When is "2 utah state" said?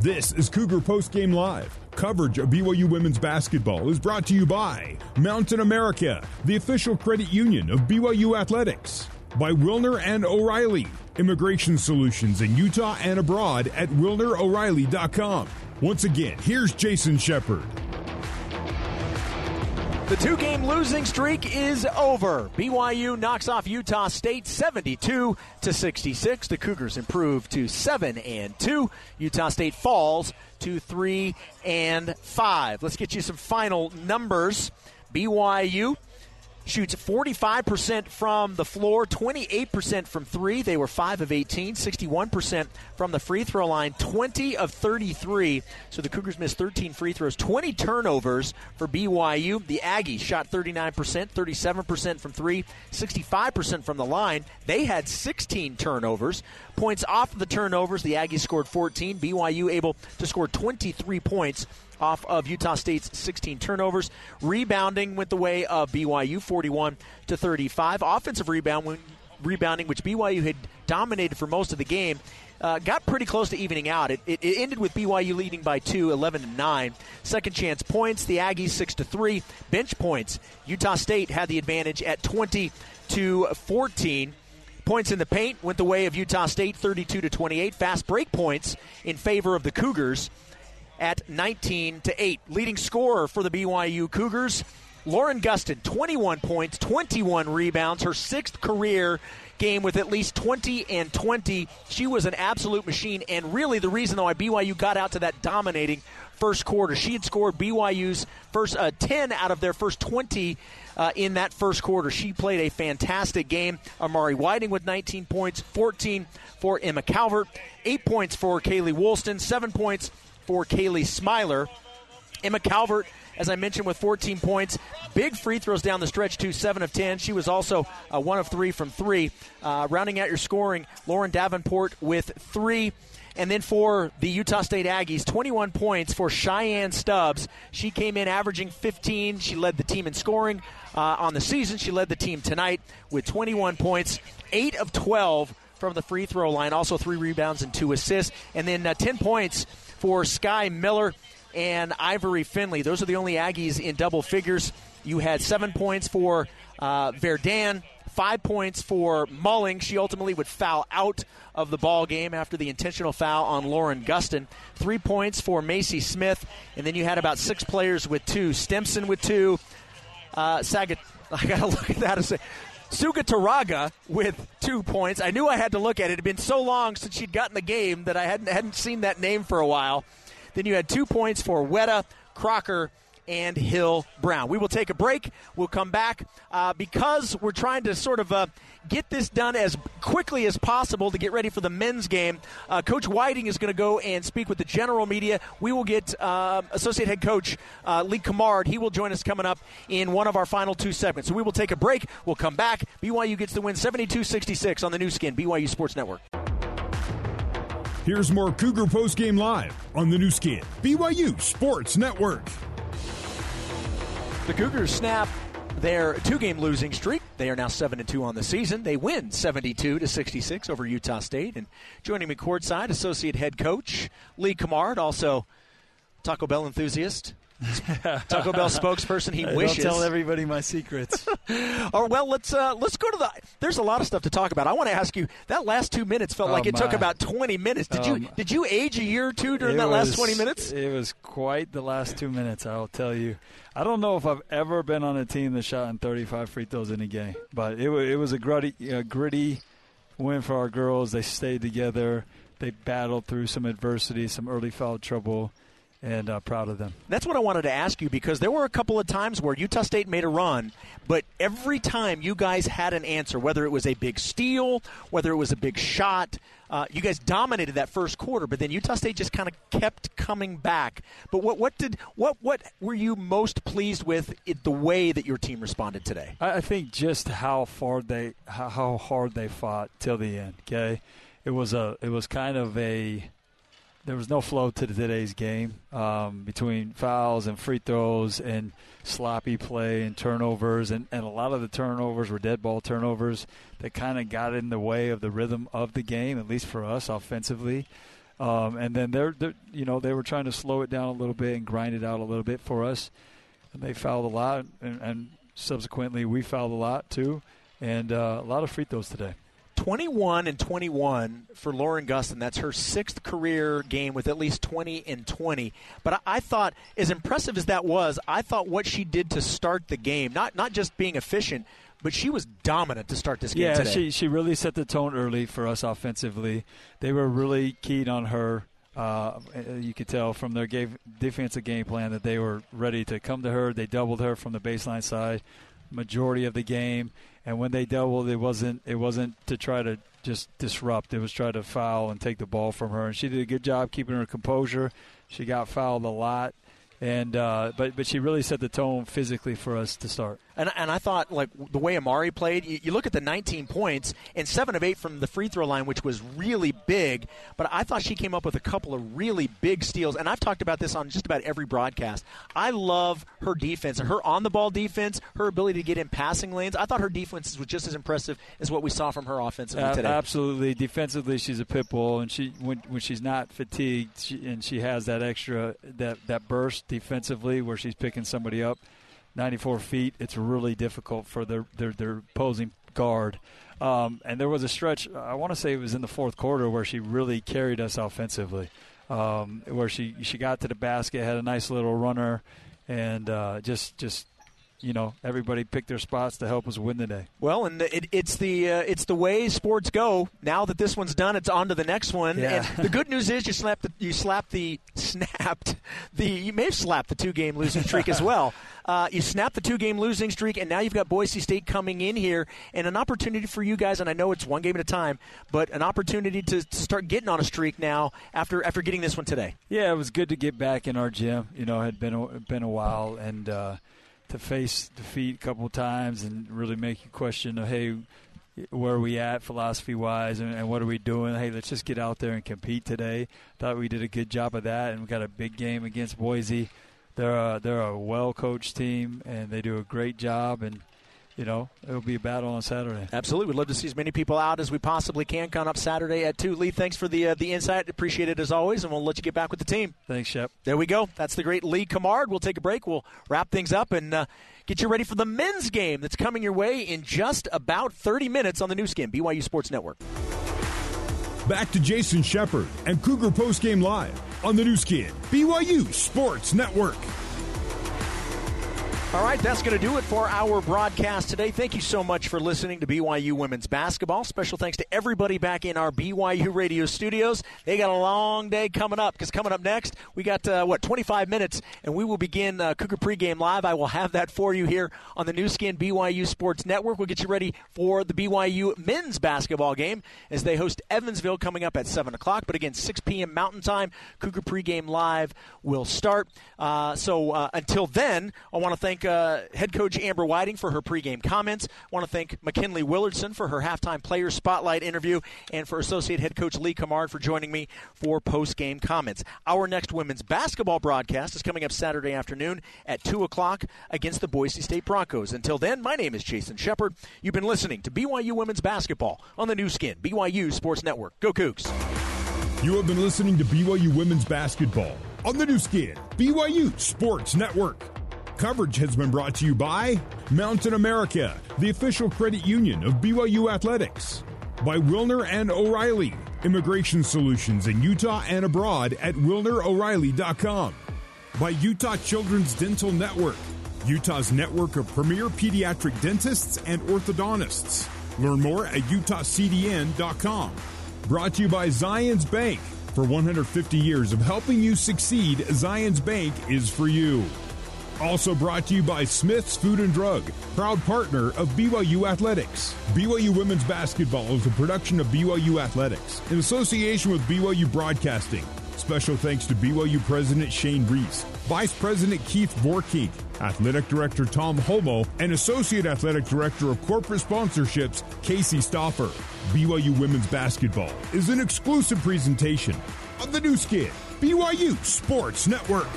28.58-29.74